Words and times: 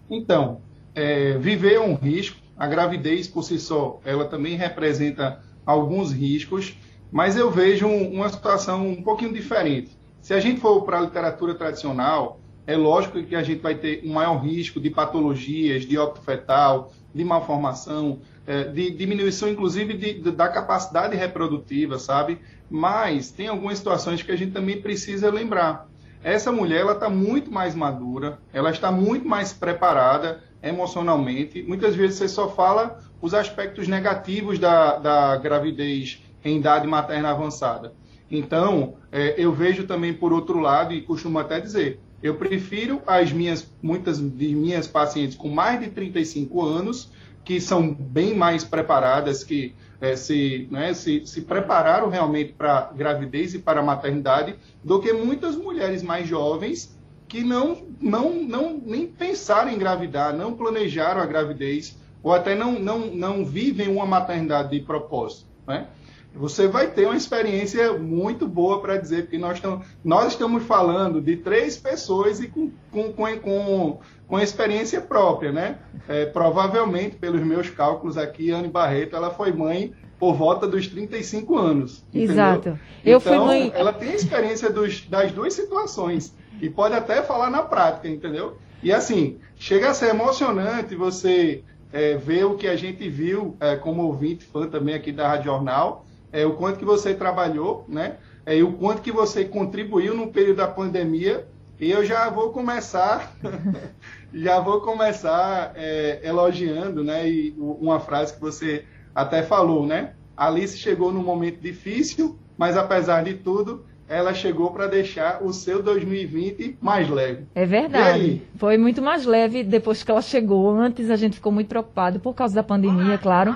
Então, 0.09 0.61
é, 0.95 1.37
viver 1.37 1.73
é 1.73 1.79
um 1.79 1.95
risco, 1.95 2.37
a 2.57 2.67
gravidez 2.67 3.27
por 3.27 3.43
si 3.43 3.59
só, 3.59 3.99
ela 4.05 4.25
também 4.25 4.55
representa 4.55 5.41
alguns 5.65 6.11
riscos, 6.11 6.77
mas 7.11 7.35
eu 7.35 7.49
vejo 7.49 7.87
uma 7.87 8.29
situação 8.29 8.87
um 8.87 9.01
pouquinho 9.01 9.33
diferente. 9.33 9.97
Se 10.21 10.33
a 10.33 10.39
gente 10.39 10.59
for 10.61 10.83
para 10.83 10.99
a 10.99 11.01
literatura 11.01 11.55
tradicional, 11.55 12.39
É 12.65 12.75
lógico 12.77 13.21
que 13.23 13.35
a 13.35 13.43
gente 13.43 13.61
vai 13.61 13.75
ter 13.75 14.01
um 14.05 14.13
maior 14.13 14.37
risco 14.37 14.79
de 14.79 14.89
patologias, 14.89 15.85
de 15.85 15.97
óbito 15.97 16.21
fetal, 16.21 16.91
de 17.13 17.23
malformação, 17.23 18.19
é, 18.45 18.65
de 18.65 18.91
diminuição, 18.91 19.49
inclusive, 19.49 19.93
de, 19.95 20.31
da 20.31 20.47
capacidade 20.47 21.15
reprodutiva, 21.15 21.97
sabe? 21.97 22.39
Mas 22.69 23.31
tem 23.31 23.47
algumas 23.47 23.77
situações 23.77 24.21
que 24.21 24.31
a 24.31 24.35
gente 24.35 24.51
também 24.51 24.79
precisa 24.79 25.31
lembrar. 25.31 25.89
Essa 26.23 26.51
mulher, 26.51 26.81
ela 26.81 26.93
está 26.93 27.09
muito 27.09 27.51
mais 27.51 27.73
madura, 27.73 28.39
ela 28.53 28.69
está 28.69 28.91
muito 28.91 29.27
mais 29.27 29.51
preparada 29.51 30.43
emocionalmente. 30.63 31.63
Muitas 31.63 31.95
vezes 31.95 32.17
você 32.17 32.27
só 32.27 32.49
fala 32.49 32.99
os 33.21 33.33
aspectos 33.33 33.87
negativos 33.87 34.59
da, 34.59 34.97
da 34.97 35.37
gravidez 35.37 36.21
em 36.43 36.57
idade 36.57 36.87
materna 36.87 37.29
avançada. 37.29 37.93
Então, 38.29 38.95
é, 39.11 39.35
eu 39.37 39.51
vejo 39.51 39.85
também 39.85 40.13
por 40.13 40.31
outro 40.31 40.59
lado, 40.59 40.93
e 40.93 41.01
costumo 41.01 41.37
até 41.37 41.59
dizer, 41.59 41.99
eu 42.23 42.35
prefiro 42.35 43.01
as 43.05 43.31
minhas, 43.31 43.69
muitas 43.81 44.19
de 44.19 44.55
minhas 44.55 44.87
pacientes 44.87 45.35
com 45.35 45.49
mais 45.49 45.79
de 45.79 45.89
35 45.89 46.61
anos, 46.63 47.11
que 47.43 47.59
são 47.59 47.93
bem 47.93 48.35
mais 48.35 48.63
preparadas, 48.63 49.43
que 49.43 49.75
é, 49.99 50.15
se, 50.15 50.67
né, 50.71 50.93
se, 50.93 51.25
se 51.25 51.41
prepararam 51.41 52.09
realmente 52.09 52.53
para 52.53 52.91
gravidez 52.95 53.53
e 53.53 53.59
para 53.59 53.81
a 53.81 53.83
maternidade, 53.83 54.55
do 54.83 54.99
que 54.99 55.11
muitas 55.11 55.55
mulheres 55.55 56.01
mais 56.01 56.27
jovens 56.27 56.95
que 57.31 57.45
não, 57.45 57.77
não, 58.01 58.33
não 58.43 58.81
nem 58.85 59.07
pensaram 59.07 59.71
em 59.71 59.75
engravidar, 59.75 60.35
não 60.35 60.53
planejaram 60.53 61.21
a 61.21 61.25
gravidez, 61.25 61.97
ou 62.21 62.33
até 62.33 62.53
não, 62.53 62.73
não, 62.73 63.07
não 63.07 63.45
vivem 63.45 63.87
uma 63.87 64.05
maternidade 64.05 64.71
de 64.71 64.81
propósito. 64.81 65.45
Né? 65.65 65.87
Você 66.35 66.67
vai 66.67 66.91
ter 66.91 67.05
uma 67.05 67.15
experiência 67.15 67.93
muito 67.93 68.45
boa 68.45 68.81
para 68.81 68.97
dizer, 68.97 69.23
porque 69.23 69.37
nós, 69.37 69.61
tam, 69.61 69.81
nós 70.03 70.33
estamos 70.33 70.63
falando 70.63 71.21
de 71.21 71.37
três 71.37 71.77
pessoas 71.77 72.41
e 72.41 72.49
com, 72.49 72.69
com, 72.91 73.13
com, 73.13 73.39
com, 73.39 73.99
com 74.27 74.39
experiência 74.39 74.99
própria, 74.99 75.53
né? 75.53 75.77
É, 76.09 76.25
provavelmente, 76.25 77.15
pelos 77.15 77.41
meus 77.41 77.69
cálculos 77.69 78.17
aqui, 78.17 78.51
Anne 78.51 78.67
Barreto, 78.67 79.15
ela 79.15 79.29
foi 79.29 79.53
mãe 79.53 79.93
por 80.19 80.33
volta 80.33 80.67
dos 80.67 80.85
35 80.85 81.57
anos. 81.57 82.05
Exato. 82.13 82.77
Eu 83.05 83.19
então, 83.19 83.21
fui 83.21 83.37
mãe... 83.37 83.71
ela 83.73 83.93
tem 83.93 84.13
experiência 84.13 84.69
dos, 84.69 85.05
das 85.07 85.31
duas 85.31 85.53
situações 85.53 86.35
e 86.59 86.69
pode 86.69 86.95
até 86.95 87.21
falar 87.21 87.49
na 87.49 87.63
prática, 87.63 88.07
entendeu? 88.07 88.57
E 88.83 88.91
assim, 88.91 89.39
chega 89.55 89.91
a 89.91 89.93
ser 89.93 90.09
emocionante 90.09 90.95
você 90.95 91.63
é, 91.93 92.15
ver 92.15 92.45
o 92.45 92.55
que 92.55 92.67
a 92.67 92.75
gente 92.75 93.07
viu 93.09 93.55
é, 93.59 93.75
como 93.75 94.03
ouvinte, 94.03 94.45
fã 94.45 94.67
também 94.67 94.95
aqui 94.95 95.11
da 95.11 95.27
Rádio 95.27 95.45
Jornal, 95.45 96.05
é, 96.31 96.45
o 96.45 96.53
quanto 96.53 96.79
que 96.79 96.85
você 96.85 97.13
trabalhou, 97.13 97.85
né? 97.87 98.17
É, 98.45 98.57
e 98.57 98.63
o 98.63 98.73
quanto 98.73 99.01
que 99.01 99.11
você 99.11 99.45
contribuiu 99.45 100.15
no 100.15 100.31
período 100.31 100.57
da 100.57 100.67
pandemia. 100.67 101.47
E 101.79 101.89
eu 101.89 102.05
já 102.05 102.29
vou 102.29 102.51
começar, 102.51 103.35
já 104.33 104.59
vou 104.59 104.81
começar 104.81 105.73
é, 105.75 106.21
elogiando, 106.23 107.03
né? 107.03 107.27
E 107.27 107.55
uma 107.57 107.99
frase 107.99 108.33
que 108.33 108.39
você 108.39 108.85
até 109.13 109.43
falou, 109.43 109.85
né? 109.85 110.13
Alice 110.37 110.77
chegou 110.77 111.11
num 111.11 111.23
momento 111.23 111.59
difícil, 111.59 112.39
mas 112.57 112.77
apesar 112.77 113.23
de 113.23 113.33
tudo, 113.35 113.85
ela 114.11 114.33
chegou 114.33 114.71
para 114.71 114.87
deixar 114.87 115.41
o 115.41 115.53
seu 115.53 115.81
2020 115.81 116.77
mais 116.81 117.09
leve. 117.09 117.45
É 117.55 117.65
verdade. 117.65 118.41
Foi 118.57 118.77
muito 118.77 119.01
mais 119.01 119.25
leve 119.25 119.63
depois 119.63 120.03
que 120.03 120.11
ela 120.11 120.21
chegou. 120.21 120.69
Antes 120.75 121.09
a 121.09 121.15
gente 121.15 121.35
ficou 121.35 121.49
muito 121.49 121.69
preocupado 121.69 122.19
por 122.19 122.33
causa 122.33 122.53
da 122.53 122.61
pandemia, 122.61 123.17
claro. 123.17 123.55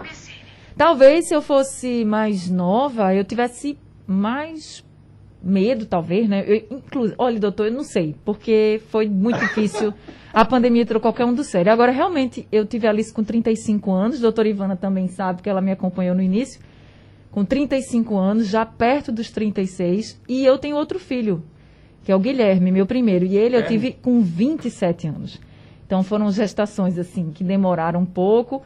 Talvez 0.77 1.27
se 1.27 1.35
eu 1.35 1.41
fosse 1.41 2.05
mais 2.05 2.49
nova, 2.49 3.13
eu 3.13 3.25
tivesse 3.25 3.77
mais 4.07 4.81
medo, 5.43 5.85
talvez, 5.85 6.27
né? 6.29 6.45
Eu, 6.47 6.77
inclu... 6.77 7.13
Olha, 7.17 7.37
doutor, 7.37 7.67
eu 7.67 7.73
não 7.73 7.83
sei, 7.83 8.15
porque 8.23 8.81
foi 8.89 9.09
muito 9.09 9.39
difícil. 9.39 9.93
A 10.33 10.45
pandemia 10.45 10.85
tirou 10.85 11.01
qualquer 11.01 11.25
um 11.25 11.33
do 11.33 11.43
sério. 11.43 11.71
Agora, 11.71 11.91
realmente, 11.91 12.45
eu 12.51 12.65
tive 12.65 12.87
a 12.87 12.89
Alice 12.89 13.13
com 13.13 13.23
35 13.23 13.89
anos, 13.89 14.19
doutora 14.19 14.49
Ivana 14.49 14.75
também 14.75 15.07
sabe 15.07 15.41
que 15.41 15.49
ela 15.49 15.61
me 15.61 15.71
acompanhou 15.71 16.13
no 16.13 16.21
início 16.21 16.59
com 17.35 17.43
35 17.43 18.15
anos, 18.15 18.47
já 18.47 18.65
perto 18.65 19.11
dos 19.11 19.29
36, 19.29 20.21
e 20.25 20.45
eu 20.45 20.57
tenho 20.57 20.77
outro 20.77 20.97
filho, 20.97 21.43
que 22.01 22.09
é 22.09 22.15
o 22.15 22.19
Guilherme, 22.19 22.71
meu 22.71 22.85
primeiro, 22.85 23.25
e 23.25 23.35
ele 23.35 23.57
é. 23.57 23.59
eu 23.59 23.67
tive 23.67 23.91
com 23.91 24.21
27 24.21 25.09
anos. 25.09 25.41
Então 25.85 26.01
foram 26.01 26.31
gestações 26.31 26.97
assim 26.97 27.31
que 27.31 27.43
demoraram 27.43 27.99
um 27.99 28.05
pouco. 28.05 28.63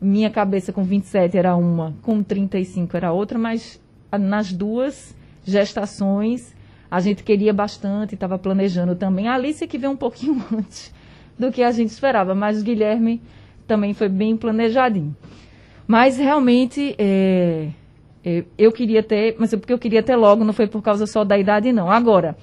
Minha 0.00 0.30
cabeça 0.30 0.72
com 0.72 0.84
27 0.84 1.36
era 1.36 1.56
uma, 1.56 1.94
com 2.00 2.22
35 2.22 2.96
era 2.96 3.10
outra, 3.10 3.40
mas 3.40 3.80
nas 4.20 4.52
duas 4.52 5.16
gestações 5.44 6.54
a 6.88 7.00
gente 7.00 7.24
queria 7.24 7.52
bastante, 7.52 8.14
estava 8.14 8.38
planejando 8.38 8.94
também. 8.94 9.26
A 9.26 9.34
Alice 9.34 9.66
que 9.66 9.76
veio 9.76 9.92
um 9.92 9.96
pouquinho 9.96 10.40
antes 10.56 10.94
do 11.36 11.50
que 11.50 11.60
a 11.60 11.72
gente 11.72 11.88
esperava, 11.88 12.36
mas 12.36 12.60
o 12.60 12.64
Guilherme 12.64 13.20
também 13.66 13.92
foi 13.92 14.08
bem 14.08 14.36
planejadinho. 14.36 15.16
Mas 15.88 16.18
realmente 16.18 16.94
é, 16.96 17.68
é, 17.68 17.68
eu 18.56 18.70
queria 18.70 19.02
ter, 19.02 19.36
mas 19.38 19.50
porque 19.50 19.72
eu 19.72 19.78
queria 19.78 20.02
ter 20.02 20.16
logo, 20.16 20.44
não 20.44 20.52
foi 20.52 20.66
por 20.66 20.80
causa 20.80 21.06
só 21.06 21.24
da 21.24 21.36
idade, 21.36 21.72
não. 21.72 21.90
Agora, 21.90 22.36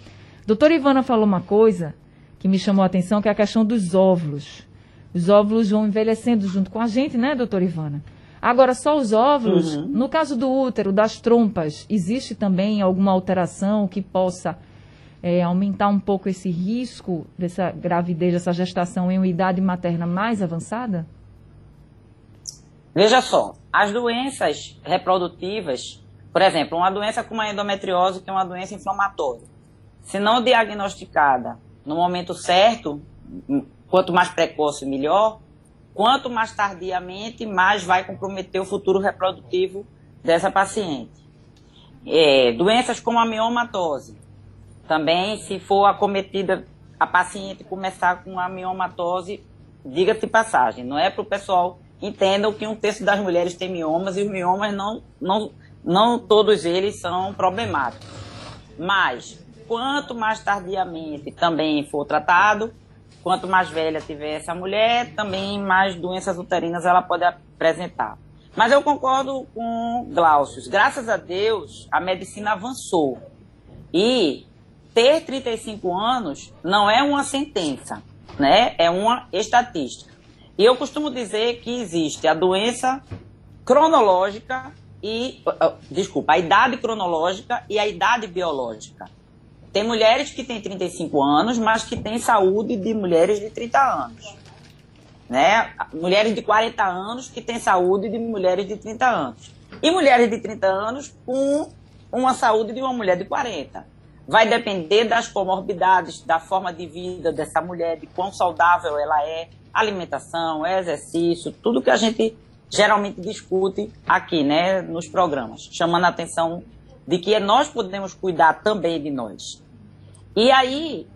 doutora 0.45 0.73
Ivana 0.73 1.03
falou 1.03 1.25
uma 1.25 1.41
coisa 1.41 1.95
que 2.37 2.47
me 2.47 2.59
chamou 2.59 2.83
a 2.83 2.85
atenção, 2.85 3.21
que 3.21 3.27
é 3.27 3.31
a 3.31 3.35
questão 3.35 3.63
dos 3.63 3.95
óvulos. 3.95 4.67
Os 5.13 5.29
óvulos 5.29 5.69
vão 5.69 5.87
envelhecendo 5.87 6.47
junto 6.47 6.69
com 6.69 6.79
a 6.79 6.87
gente, 6.87 7.17
né, 7.17 7.33
doutora 7.35 7.63
Ivana? 7.63 8.03
Agora, 8.41 8.73
só 8.73 8.97
os 8.97 9.11
óvulos, 9.11 9.75
uhum. 9.75 9.87
no 9.87 10.07
caso 10.07 10.37
do 10.37 10.49
útero, 10.49 10.93
das 10.93 11.19
trompas, 11.19 11.85
existe 11.89 12.35
também 12.35 12.81
alguma 12.81 13.11
alteração 13.11 13.87
que 13.87 14.01
possa 14.01 14.57
é, 15.21 15.41
aumentar 15.41 15.89
um 15.89 15.99
pouco 15.99 16.29
esse 16.29 16.49
risco 16.49 17.27
dessa 17.37 17.71
gravidez, 17.71 18.33
dessa 18.33 18.53
gestação 18.53 19.11
em 19.11 19.17
uma 19.17 19.27
idade 19.27 19.59
materna 19.59 20.07
mais 20.07 20.41
avançada? 20.41 21.05
Veja 22.93 23.21
só, 23.21 23.53
as 23.71 23.91
doenças 23.91 24.79
reprodutivas, 24.83 26.03
por 26.33 26.41
exemplo, 26.41 26.77
uma 26.77 26.89
doença 26.89 27.23
como 27.23 27.41
a 27.41 27.49
endometriose, 27.49 28.21
que 28.21 28.29
é 28.29 28.33
uma 28.33 28.43
doença 28.43 28.73
inflamatória, 28.73 29.43
se 30.01 30.19
não 30.19 30.43
diagnosticada 30.43 31.59
no 31.85 31.95
momento 31.95 32.33
certo, 32.33 33.01
quanto 33.87 34.11
mais 34.11 34.29
precoce, 34.29 34.85
melhor, 34.85 35.39
quanto 35.93 36.29
mais 36.29 36.51
tardiamente, 36.55 37.45
mais 37.45 37.83
vai 37.83 38.03
comprometer 38.03 38.59
o 38.59 38.65
futuro 38.65 38.99
reprodutivo 38.99 39.85
dessa 40.23 40.49
paciente. 40.49 41.19
É, 42.05 42.53
doenças 42.53 42.99
como 42.99 43.19
a 43.19 43.25
miomatose, 43.25 44.17
também, 44.87 45.37
se 45.37 45.59
for 45.59 45.85
acometida 45.85 46.65
a 46.99 47.05
paciente 47.05 47.63
começar 47.63 48.23
com 48.23 48.39
a 48.39 48.49
miomatose, 48.49 49.43
diga-se 49.85 50.25
passagem, 50.25 50.83
não 50.83 50.97
é 50.97 51.09
para 51.09 51.21
o 51.21 51.25
pessoal 51.25 51.79
entendam 52.01 52.53
que 52.53 52.65
um 52.65 52.75
terço 52.75 53.03
das 53.03 53.19
mulheres 53.19 53.53
tem 53.53 53.69
miomas 53.69 54.17
e 54.17 54.23
os 54.23 54.29
miomas 54.29 54.73
não, 54.73 55.01
não, 55.19 55.51
não 55.83 56.19
todos 56.19 56.65
eles 56.65 56.99
são 56.99 57.33
problemáticos. 57.33 58.07
Mas, 58.77 59.39
quanto 59.67 60.15
mais 60.15 60.39
tardiamente 60.39 61.31
também 61.31 61.85
for 61.85 62.05
tratado, 62.05 62.73
quanto 63.21 63.47
mais 63.47 63.69
velha 63.69 63.99
tiver 63.99 64.35
essa 64.37 64.55
mulher, 64.55 65.13
também 65.15 65.59
mais 65.61 65.95
doenças 65.95 66.37
uterinas 66.37 66.85
ela 66.85 67.01
pode 67.01 67.23
apresentar. 67.23 68.17
Mas 68.55 68.71
eu 68.71 68.81
concordo 68.81 69.45
com 69.53 70.09
Glaucius. 70.11 70.67
Graças 70.67 71.07
a 71.07 71.17
Deus, 71.17 71.87
a 71.91 71.99
medicina 71.99 72.53
avançou. 72.53 73.19
E 73.93 74.45
ter 74.93 75.21
35 75.21 75.95
anos 75.95 76.53
não 76.63 76.89
é 76.89 77.01
uma 77.03 77.23
sentença, 77.23 78.01
né? 78.37 78.75
É 78.77 78.89
uma 78.89 79.27
estatística. 79.31 80.11
E 80.59 80.65
eu 80.65 80.75
costumo 80.75 81.09
dizer 81.09 81.61
que 81.61 81.79
existe 81.79 82.27
a 82.27 82.33
doença 82.33 83.01
cronológica 83.63 84.73
e. 85.01 85.41
Desculpa, 85.89 86.33
a 86.33 86.37
idade 86.37 86.75
cronológica 86.75 87.63
e 87.69 87.79
a 87.79 87.87
idade 87.87 88.27
biológica. 88.27 89.05
Tem 89.71 89.85
mulheres 89.85 90.31
que 90.31 90.43
têm 90.43 90.59
35 90.59 91.23
anos, 91.23 91.57
mas 91.57 91.85
que 91.85 91.95
têm 91.95 92.19
saúde 92.19 92.75
de 92.75 92.93
mulheres 92.93 93.39
de 93.39 93.49
30 93.49 93.79
anos. 93.79 94.35
Né? 95.29 95.71
Mulheres 95.93 96.35
de 96.35 96.41
40 96.41 96.83
anos 96.83 97.29
que 97.29 97.41
têm 97.41 97.57
saúde 97.57 98.09
de 98.09 98.19
mulheres 98.19 98.67
de 98.67 98.75
30 98.75 99.05
anos. 99.07 99.53
E 99.81 99.89
mulheres 99.89 100.29
de 100.29 100.39
30 100.41 100.67
anos 100.67 101.15
com 101.25 101.69
uma 102.11 102.33
saúde 102.33 102.73
de 102.73 102.81
uma 102.81 102.91
mulher 102.91 103.15
de 103.15 103.23
40. 103.23 103.87
Vai 104.27 104.45
depender 104.45 105.05
das 105.05 105.29
comorbidades, 105.29 106.21
da 106.21 106.37
forma 106.37 106.73
de 106.73 106.85
vida 106.85 107.31
dessa 107.31 107.61
mulher, 107.61 107.97
de 107.97 108.07
quão 108.07 108.33
saudável 108.33 108.99
ela 108.99 109.23
é, 109.25 109.47
alimentação, 109.73 110.65
exercício, 110.65 111.51
tudo 111.51 111.81
que 111.81 111.89
a 111.89 111.95
gente 111.95 112.35
geralmente 112.69 113.19
discute 113.19 113.91
aqui, 114.07 114.43
né, 114.43 114.81
nos 114.81 115.07
programas, 115.07 115.67
chamando 115.71 116.05
a 116.05 116.09
atenção 116.09 116.63
de 117.07 117.17
que 117.17 117.39
nós 117.39 117.67
podemos 117.67 118.13
cuidar 118.13 118.61
também 118.61 119.01
de 119.01 119.09
nós. 119.09 119.63
E 120.35 120.51
aí, 120.51 121.07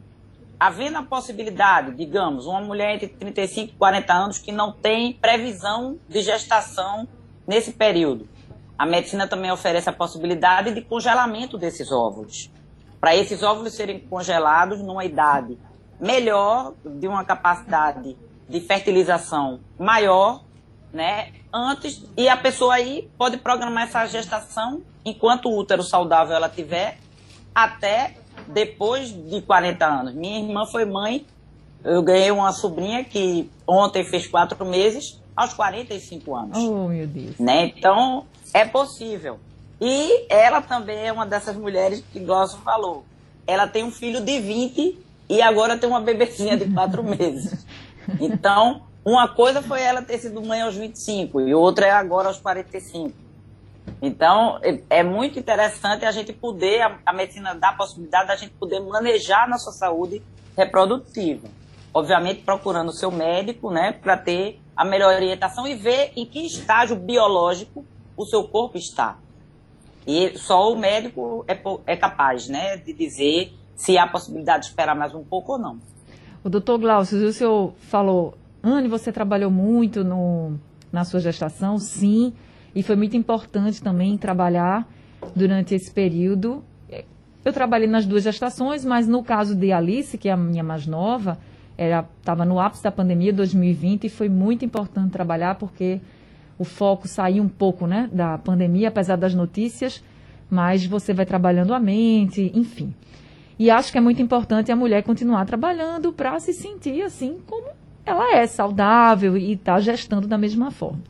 havendo 0.60 0.98
a 0.98 1.04
possibilidade, 1.04 1.96
digamos, 1.96 2.48
uma 2.48 2.62
mulher 2.62 2.96
entre 2.96 3.08
35 3.08 3.74
e 3.74 3.78
40 3.78 4.14
anos 4.14 4.40
que 4.40 4.52
não 4.52 4.72
tem 4.72 5.14
previsão 5.14 6.00
de 6.10 6.22
gestação 6.22 7.08
nesse 7.46 7.74
período, 7.74 8.28
a 8.78 8.86
medicina 8.86 9.28
também 9.28 9.52
oferece 9.52 9.88
a 9.88 9.94
possibilidade 9.94 10.74
de 10.74 10.82
congelamento 10.82 11.58
desses 11.58 11.92
óvulos. 11.92 12.50
Para 13.00 13.16
esses 13.16 13.44
óvulos 13.44 13.74
serem 13.74 14.00
congelados 14.00 14.80
numa 14.82 15.06
idade 15.06 15.58
melhor, 16.00 16.74
de 16.84 17.08
uma 17.08 17.24
capacidade 17.24 18.18
de 18.54 18.60
fertilização 18.62 19.60
maior, 19.80 20.44
né? 20.94 21.32
Antes, 21.52 22.06
e 22.16 22.30
a 22.30 22.38
pessoa 22.38 22.76
aí 22.76 23.10
pode 23.18 23.38
programar 23.38 23.86
essa 23.86 24.06
gestação 24.06 24.84
enquanto 25.04 25.50
o 25.50 25.58
útero 25.58 25.82
saudável 25.82 26.36
ela 26.36 26.48
tiver, 26.48 27.00
até 27.54 28.16
depois 28.48 29.10
de 29.10 29.42
40 29.42 29.86
anos. 29.86 30.14
Minha 30.14 30.40
irmã 30.40 30.68
foi 30.68 30.86
mãe, 30.86 31.26
eu 31.84 32.04
ganhei 32.04 32.30
uma 32.30 32.52
sobrinha 32.52 33.04
que 33.04 33.50
ontem 33.68 34.04
fez 34.06 34.28
quatro 34.28 34.64
meses, 34.64 35.20
aos 35.36 35.54
45 35.56 36.36
anos. 36.36 36.58
Oh, 36.60 36.88
meu 36.88 37.08
Deus. 37.08 37.40
Né? 37.40 37.74
Então, 37.76 38.28
é 38.54 38.66
possível. 38.66 39.40
E 39.82 40.28
ela 40.30 40.62
também 40.62 41.08
é 41.08 41.12
uma 41.12 41.26
dessas 41.26 41.56
mulheres 41.56 42.04
que 42.14 42.20
Glaucio 42.20 42.60
falou. 42.60 43.04
Ela 43.48 43.68
tem 43.68 43.84
um 43.84 43.92
filho 43.92 44.22
de 44.22 44.40
20 44.40 45.00
e 45.30 45.42
agora 45.42 45.78
tem 45.78 45.90
uma 45.90 46.00
bebezinha 46.00 46.56
de 46.56 46.72
4 46.72 47.02
meses. 47.04 47.66
Então, 48.20 48.84
uma 49.06 49.28
coisa 49.28 49.62
foi 49.62 49.82
ela 49.82 50.02
ter 50.02 50.18
sido 50.18 50.42
mãe 50.42 50.62
aos 50.62 50.76
25 50.76 51.42
e 51.42 51.54
outra 51.54 51.88
é 51.88 51.92
agora 51.92 52.28
aos 52.28 52.40
45. 52.40 53.14
Então, 54.02 54.60
é, 54.90 55.04
muito 55.04 55.40
interessante 55.40 56.06
a 56.06 56.12
gente 56.12 56.34
poder, 56.34 56.82
a, 56.82 57.00
a 57.06 57.14
medicina 57.14 57.54
dá 57.54 57.70
a 57.70 57.74
possibilidade 57.74 58.28
da 58.28 58.36
gente 58.36 58.54
poder 58.54 58.80
manejar 58.80 59.44
a 59.44 59.48
nossa 59.48 59.72
saúde 59.72 60.22
reprodutiva. 60.58 61.48
Obviamente, 61.94 62.42
procurando 62.42 62.90
o 62.90 62.94
seu 62.94 63.12
médico, 63.12 63.72
né, 63.72 63.92
para 63.92 64.18
ter 64.18 64.60
a 64.76 64.84
melhor 64.84 65.14
orientação 65.14 65.68
e 65.68 65.76
ver 65.76 66.12
em 66.16 66.26
que 66.26 66.46
estágio 66.46 66.96
biológico 66.96 67.86
o 68.18 68.26
seu 68.26 68.44
corpo 68.46 68.78
está. 68.78 69.18
E 70.06 70.38
só 70.38 70.72
o 70.72 70.78
médico 70.78 71.46
é, 71.48 71.58
é 71.86 71.96
capaz, 71.96 72.48
né, 72.48 72.78
de 72.78 72.94
dizer 72.94 73.54
se 73.76 73.98
há 73.98 74.08
possibilidade 74.08 74.64
de 74.64 74.70
esperar 74.70 74.96
mais 74.96 75.14
um 75.14 75.24
pouco 75.24 75.54
ou 75.54 75.58
não. 75.58 75.80
O 76.44 76.50
doutor 76.50 76.78
Glaucio, 76.78 77.26
o 77.26 77.32
senhor 77.32 77.74
falou, 77.78 78.38
Anne, 78.62 78.90
você 78.90 79.14
trabalhou 79.14 79.50
muito 79.50 80.04
no, 80.04 80.60
na 80.92 81.06
sua 81.06 81.22
gestação, 81.22 81.78
sim, 81.78 82.34
e 82.76 82.84
foi 82.84 82.98
muito 82.98 83.16
importante 83.16 83.82
também 83.82 84.18
trabalhar 84.18 84.86
durante 85.34 85.74
esse 85.74 85.90
período. 85.90 86.62
Eu 87.46 87.54
trabalhei 87.54 87.88
nas 87.88 88.06
duas 88.06 88.24
gestações, 88.24 88.84
mas 88.84 89.08
no 89.08 89.24
caso 89.24 89.56
de 89.56 89.72
Alice, 89.72 90.18
que 90.18 90.28
é 90.28 90.34
a 90.34 90.38
minha 90.38 90.64
mais 90.64 90.86
nova, 90.86 91.38
estava 91.78 92.44
no 92.44 92.60
ápice 92.60 92.84
da 92.84 92.92
pandemia 92.92 93.32
2020 93.32 94.04
e 94.04 94.10
foi 94.10 94.28
muito 94.28 94.66
importante 94.66 95.12
trabalhar 95.12 95.56
porque 95.56 96.02
o 96.60 96.66
foco 96.66 97.08
saiu 97.08 97.42
um 97.42 97.50
pouco 97.50 97.88
né, 97.88 98.10
da 98.12 98.38
pandemia, 98.38 98.90
apesar 98.90 99.16
das 99.16 99.34
notícias, 99.34 100.04
mas 100.50 100.86
você 100.86 101.14
vai 101.14 101.26
trabalhando 101.26 101.74
a 101.74 101.80
mente, 101.80 102.52
enfim. 102.54 102.94
E 103.58 103.70
acho 103.70 103.92
que 103.92 103.98
é 103.98 104.02
muito 104.02 104.22
importante 104.22 104.72
a 104.72 104.76
mulher 104.76 105.04
continuar 105.04 105.46
trabalhando 105.46 106.12
para 106.12 106.40
se 106.40 106.54
sentir 106.54 107.02
assim 107.04 107.40
como 107.46 107.68
ela 108.06 108.36
é, 108.36 108.46
saudável 108.48 109.38
e 109.38 109.54
está 109.54 109.80
gestando 109.80 110.28
da 110.28 110.38
mesma 110.38 110.72
forma. 110.72 111.02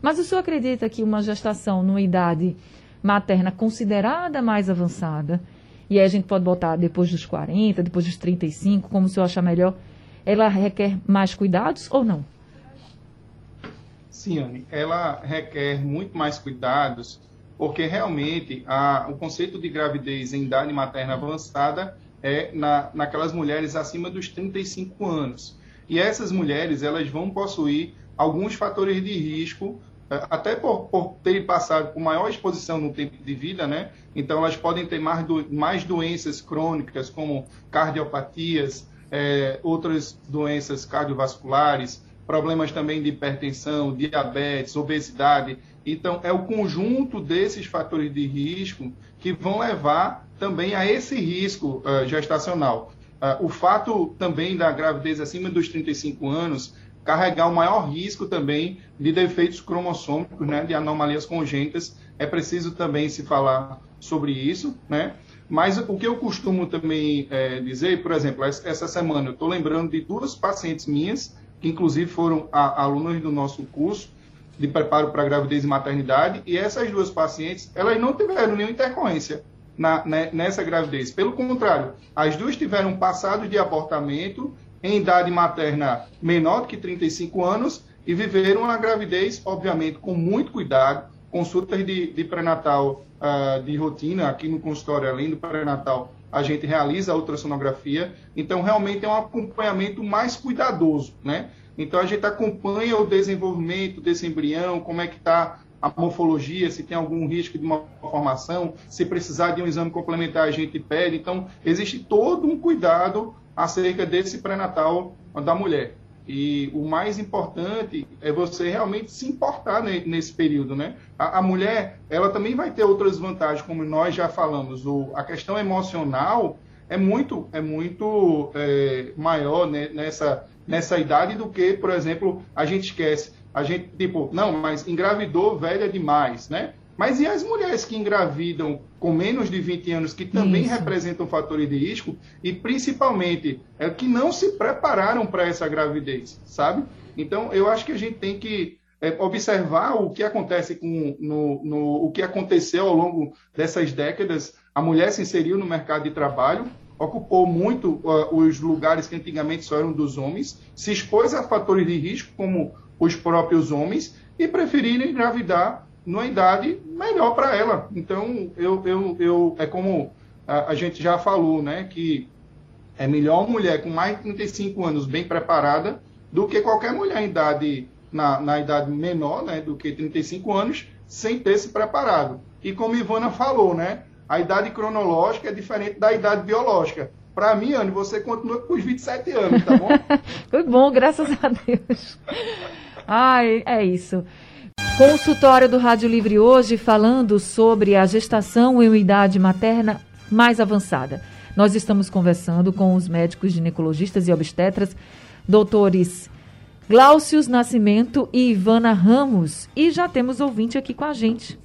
Mas 0.00 0.18
o 0.18 0.24
senhor 0.24 0.40
acredita 0.40 0.88
que 0.88 1.02
uma 1.02 1.22
gestação 1.22 1.82
numa 1.82 2.00
idade 2.00 2.56
materna 3.02 3.50
considerada 3.50 4.42
mais 4.42 4.68
avançada, 4.68 5.40
e 5.88 5.98
aí 5.98 6.04
a 6.04 6.08
gente 6.08 6.24
pode 6.24 6.44
botar 6.44 6.76
depois 6.76 7.10
dos 7.10 7.24
40, 7.24 7.82
depois 7.82 8.04
dos 8.04 8.16
35, 8.16 8.88
como 8.88 9.06
o 9.06 9.08
senhor 9.08 9.24
achar 9.24 9.42
melhor, 9.42 9.74
ela 10.24 10.48
requer 10.48 10.98
mais 11.06 11.34
cuidados 11.34 11.88
ou 11.90 12.04
não? 12.04 12.24
Sim, 14.10 14.38
Anne, 14.40 14.66
ela 14.70 15.20
requer 15.22 15.84
muito 15.84 16.16
mais 16.16 16.38
cuidados, 16.38 17.20
porque 17.58 17.86
realmente 17.86 18.64
a, 18.66 19.06
o 19.08 19.16
conceito 19.16 19.58
de 19.60 19.68
gravidez 19.68 20.32
em 20.32 20.42
idade 20.42 20.72
materna 20.72 21.14
avançada 21.14 21.96
é 22.22 22.50
na, 22.52 22.90
naquelas 22.92 23.32
mulheres 23.32 23.76
acima 23.76 24.10
dos 24.10 24.28
35 24.28 25.06
anos. 25.06 25.58
E 25.88 25.98
essas 25.98 26.32
mulheres, 26.32 26.82
elas 26.82 27.08
vão 27.08 27.30
possuir 27.30 27.94
alguns 28.16 28.54
fatores 28.54 29.02
de 29.02 29.12
risco, 29.12 29.80
eh, 30.10 30.26
até 30.28 30.56
por, 30.56 30.86
por 30.86 31.16
terem 31.22 31.44
passado 31.44 31.92
por 31.92 32.00
maior 32.00 32.28
exposição 32.28 32.78
no 32.78 32.92
tempo 32.92 33.22
de 33.22 33.34
vida, 33.34 33.66
né? 33.66 33.90
Então, 34.14 34.38
elas 34.38 34.56
podem 34.56 34.86
ter 34.86 34.98
mais, 34.98 35.24
do, 35.24 35.46
mais 35.52 35.84
doenças 35.84 36.40
crônicas, 36.40 37.08
como 37.08 37.46
cardiopatias, 37.70 38.88
é, 39.10 39.60
outras 39.62 40.18
doenças 40.28 40.84
cardiovasculares, 40.84 42.04
problemas 42.26 42.72
também 42.72 43.02
de 43.02 43.10
hipertensão, 43.10 43.94
diabetes, 43.94 44.74
obesidade. 44.74 45.58
Então, 45.86 46.18
é 46.24 46.32
o 46.32 46.40
conjunto 46.40 47.20
desses 47.20 47.64
fatores 47.64 48.12
de 48.12 48.26
risco 48.26 48.92
que 49.20 49.32
vão 49.32 49.60
levar 49.60 50.28
também 50.36 50.74
a 50.74 50.84
esse 50.84 51.14
risco 51.14 51.80
uh, 51.84 52.06
gestacional. 52.08 52.92
Uh, 53.22 53.46
o 53.46 53.48
fato 53.48 54.14
também 54.18 54.56
da 54.56 54.72
gravidez 54.72 55.20
acima 55.20 55.48
dos 55.48 55.68
35 55.68 56.28
anos 56.28 56.74
carregar 57.04 57.46
o 57.46 57.54
maior 57.54 57.88
risco 57.88 58.26
também 58.26 58.80
de 58.98 59.12
defeitos 59.12 59.60
cromossômicos, 59.60 60.44
né, 60.44 60.64
de 60.64 60.74
anomalias 60.74 61.24
congênitas, 61.24 61.96
é 62.18 62.26
preciso 62.26 62.72
também 62.72 63.08
se 63.08 63.22
falar 63.22 63.80
sobre 64.00 64.32
isso, 64.32 64.76
né? 64.88 65.14
Mas 65.48 65.78
o 65.78 65.96
que 65.96 66.04
eu 66.04 66.16
costumo 66.16 66.66
também 66.66 67.28
é, 67.30 67.60
dizer, 67.60 68.02
por 68.02 68.10
exemplo, 68.10 68.42
essa 68.42 68.88
semana 68.88 69.28
eu 69.28 69.34
estou 69.34 69.46
lembrando 69.46 69.92
de 69.92 70.00
duas 70.00 70.34
pacientes 70.34 70.86
minhas, 70.86 71.36
que 71.60 71.68
inclusive 71.68 72.10
foram 72.10 72.48
alunas 72.50 73.22
do 73.22 73.30
nosso 73.30 73.62
curso 73.66 74.10
de 74.58 74.68
preparo 74.68 75.10
para 75.10 75.24
gravidez 75.24 75.64
e 75.64 75.66
maternidade, 75.66 76.42
e 76.46 76.56
essas 76.56 76.90
duas 76.90 77.10
pacientes, 77.10 77.70
elas 77.74 78.00
não 78.00 78.12
tiveram 78.12 78.56
nenhuma 78.56 78.72
intercorrência 78.72 79.42
na, 79.76 80.04
né, 80.04 80.30
nessa 80.32 80.62
gravidez. 80.62 81.10
Pelo 81.10 81.32
contrário, 81.32 81.92
as 82.14 82.36
duas 82.36 82.56
tiveram 82.56 82.96
passado 82.96 83.48
de 83.48 83.58
abortamento 83.58 84.54
em 84.82 84.96
idade 84.96 85.30
materna 85.30 86.06
menor 86.22 86.62
do 86.62 86.66
que 86.66 86.76
35 86.76 87.44
anos 87.44 87.84
e 88.06 88.14
viveram 88.14 88.64
a 88.64 88.76
gravidez, 88.76 89.42
obviamente, 89.44 89.98
com 89.98 90.14
muito 90.14 90.52
cuidado, 90.52 91.10
consultas 91.30 91.84
de, 91.84 92.12
de 92.12 92.24
pré-natal 92.24 93.04
uh, 93.20 93.62
de 93.62 93.76
rotina 93.76 94.28
aqui 94.28 94.48
no 94.48 94.60
consultório, 94.60 95.08
além 95.08 95.30
do 95.30 95.36
pré-natal, 95.36 96.12
a 96.30 96.42
gente 96.42 96.66
realiza 96.66 97.12
a 97.12 97.16
ultrassonografia. 97.16 98.14
Então, 98.36 98.62
realmente 98.62 99.04
é 99.04 99.08
um 99.08 99.16
acompanhamento 99.16 100.02
mais 100.02 100.36
cuidadoso, 100.36 101.14
né? 101.24 101.50
Então, 101.76 102.00
a 102.00 102.06
gente 102.06 102.24
acompanha 102.24 102.96
o 102.96 103.06
desenvolvimento 103.06 104.00
desse 104.00 104.26
embrião, 104.26 104.80
como 104.80 105.00
é 105.00 105.06
que 105.06 105.16
está 105.16 105.60
a 105.80 105.92
morfologia, 105.94 106.70
se 106.70 106.82
tem 106.82 106.96
algum 106.96 107.26
risco 107.28 107.58
de 107.58 107.64
uma 107.64 107.82
formação, 108.00 108.74
se 108.88 109.04
precisar 109.04 109.52
de 109.52 109.62
um 109.62 109.66
exame 109.66 109.90
complementar, 109.90 110.48
a 110.48 110.50
gente 110.50 110.78
pede. 110.80 111.16
Então, 111.16 111.46
existe 111.64 111.98
todo 111.98 112.46
um 112.46 112.58
cuidado 112.58 113.34
acerca 113.54 114.04
desse 114.04 114.38
pré-natal 114.38 115.14
da 115.44 115.54
mulher. 115.54 115.96
E 116.28 116.70
o 116.74 116.84
mais 116.84 117.20
importante 117.20 118.06
é 118.20 118.32
você 118.32 118.68
realmente 118.68 119.12
se 119.12 119.28
importar 119.28 119.80
nesse 119.82 120.32
período, 120.32 120.74
né? 120.74 120.96
A, 121.16 121.40
mulher, 121.40 122.00
ela 122.10 122.30
também 122.30 122.56
vai 122.56 122.72
ter 122.72 122.82
outras 122.82 123.16
vantagens, 123.16 123.62
como 123.62 123.84
nós 123.84 124.12
já 124.12 124.28
falamos. 124.28 124.84
O, 124.84 125.12
a 125.14 125.22
questão 125.22 125.56
emocional 125.56 126.58
é 126.88 126.96
muito, 126.96 127.48
é 127.52 127.60
muito 127.60 128.50
é, 128.54 129.12
maior 129.16 129.66
né, 129.66 129.88
nessa, 129.92 130.46
nessa 130.66 130.98
idade 130.98 131.36
do 131.36 131.48
que, 131.48 131.74
por 131.74 131.90
exemplo, 131.90 132.42
a 132.54 132.64
gente 132.64 132.84
esquece. 132.84 133.32
A 133.52 133.62
gente, 133.62 133.88
tipo, 133.96 134.28
não, 134.32 134.52
mas 134.52 134.86
engravidou 134.86 135.58
velha 135.58 135.88
demais, 135.88 136.48
né? 136.48 136.74
Mas 136.96 137.20
e 137.20 137.26
as 137.26 137.42
mulheres 137.42 137.84
que 137.84 137.96
engravidam 137.96 138.80
com 138.98 139.12
menos 139.12 139.50
de 139.50 139.60
20 139.60 139.92
anos, 139.92 140.14
que 140.14 140.24
também 140.24 140.62
Isso. 140.62 140.74
representam 140.74 141.26
fatores 141.26 141.68
de 141.68 141.76
risco, 141.76 142.16
e 142.42 142.52
principalmente 142.52 143.60
é, 143.78 143.90
que 143.90 144.06
não 144.06 144.32
se 144.32 144.52
prepararam 144.52 145.26
para 145.26 145.46
essa 145.46 145.68
gravidez, 145.68 146.40
sabe? 146.46 146.84
Então, 147.16 147.52
eu 147.52 147.68
acho 147.68 147.84
que 147.84 147.92
a 147.92 147.98
gente 147.98 148.16
tem 148.18 148.38
que 148.38 148.78
é, 149.00 149.14
observar 149.18 149.94
o 149.94 150.10
que 150.10 150.22
acontece 150.22 150.74
com 150.76 151.16
no, 151.20 151.64
no, 151.64 152.04
o 152.04 152.10
que 152.10 152.22
aconteceu 152.22 152.86
ao 152.86 152.94
longo 152.94 153.34
dessas 153.54 153.92
décadas. 153.92 154.54
A 154.76 154.82
mulher 154.82 155.10
se 155.10 155.22
inseriu 155.22 155.56
no 155.56 155.64
mercado 155.64 156.02
de 156.02 156.10
trabalho, 156.10 156.66
ocupou 156.98 157.46
muito 157.46 157.92
uh, 158.04 158.36
os 158.36 158.60
lugares 158.60 159.06
que 159.06 159.16
antigamente 159.16 159.64
só 159.64 159.78
eram 159.78 159.90
dos 159.90 160.18
homens, 160.18 160.60
se 160.74 160.92
expôs 160.92 161.32
a 161.32 161.42
fatores 161.42 161.86
de 161.86 161.96
risco, 161.96 162.34
como 162.36 162.74
os 163.00 163.16
próprios 163.16 163.72
homens, 163.72 164.14
e 164.38 164.46
preferiram 164.46 165.06
engravidar 165.06 165.88
numa 166.04 166.26
idade 166.26 166.78
melhor 166.84 167.34
para 167.34 167.56
ela. 167.56 167.88
Então, 167.96 168.50
eu, 168.54 168.82
eu, 168.84 169.16
eu, 169.18 169.56
é 169.58 169.64
como 169.64 170.12
a, 170.46 170.72
a, 170.72 170.74
gente 170.74 171.02
já 171.02 171.16
falou, 171.16 171.62
né, 171.62 171.84
que 171.84 172.28
é 172.98 173.06
melhor 173.06 173.44
uma 173.44 173.52
mulher 173.52 173.82
com 173.82 173.88
mais 173.88 174.18
de 174.18 174.24
35 174.24 174.84
anos 174.84 175.06
bem 175.06 175.24
preparada 175.24 176.02
do 176.30 176.46
que 176.46 176.60
qualquer 176.60 176.92
mulher 176.92 177.22
em 177.22 177.30
idade, 177.30 177.88
na, 178.12 178.38
na 178.42 178.60
idade 178.60 178.90
menor, 178.90 179.42
né, 179.42 179.58
do 179.58 179.74
que 179.74 179.90
35 179.90 180.52
anos, 180.52 180.86
sem 181.06 181.38
ter 181.38 181.56
se 181.56 181.70
preparado. 181.70 182.42
E 182.62 182.74
como 182.74 182.94
Ivana 182.94 183.30
falou, 183.30 183.74
né, 183.74 184.02
a 184.28 184.40
idade 184.40 184.70
cronológica 184.70 185.48
é 185.48 185.52
diferente 185.52 185.98
da 185.98 186.12
idade 186.12 186.42
biológica. 186.42 187.10
Para 187.34 187.54
mim, 187.54 187.74
Anne, 187.74 187.90
você 187.90 188.20
continua 188.20 188.60
com 188.62 188.74
os 188.74 188.82
27 188.82 189.30
anos, 189.32 189.64
tá 189.64 189.76
bom? 189.76 189.88
Foi 190.48 190.62
bom, 190.62 190.90
graças 190.90 191.28
a 191.42 191.48
Deus. 191.48 192.18
Ai, 193.06 193.62
é 193.66 193.84
isso. 193.84 194.24
Consultório 194.96 195.68
do 195.68 195.76
Rádio 195.76 196.08
Livre 196.08 196.38
hoje 196.38 196.78
falando 196.78 197.38
sobre 197.38 197.94
a 197.94 198.06
gestação 198.06 198.82
em 198.82 198.96
idade 198.96 199.38
materna 199.38 200.00
mais 200.30 200.58
avançada. 200.58 201.22
Nós 201.54 201.74
estamos 201.74 202.08
conversando 202.08 202.72
com 202.72 202.94
os 202.94 203.08
médicos 203.08 203.52
ginecologistas 203.52 204.26
e 204.28 204.32
obstetras, 204.32 204.96
doutores 205.46 206.30
Glaucius 206.88 207.48
Nascimento 207.48 208.28
e 208.32 208.50
Ivana 208.50 208.92
Ramos. 208.92 209.68
E 209.74 209.90
já 209.90 210.08
temos 210.08 210.40
ouvinte 210.40 210.78
aqui 210.78 210.94
com 210.94 211.04
a 211.04 211.12
gente. 211.12 211.58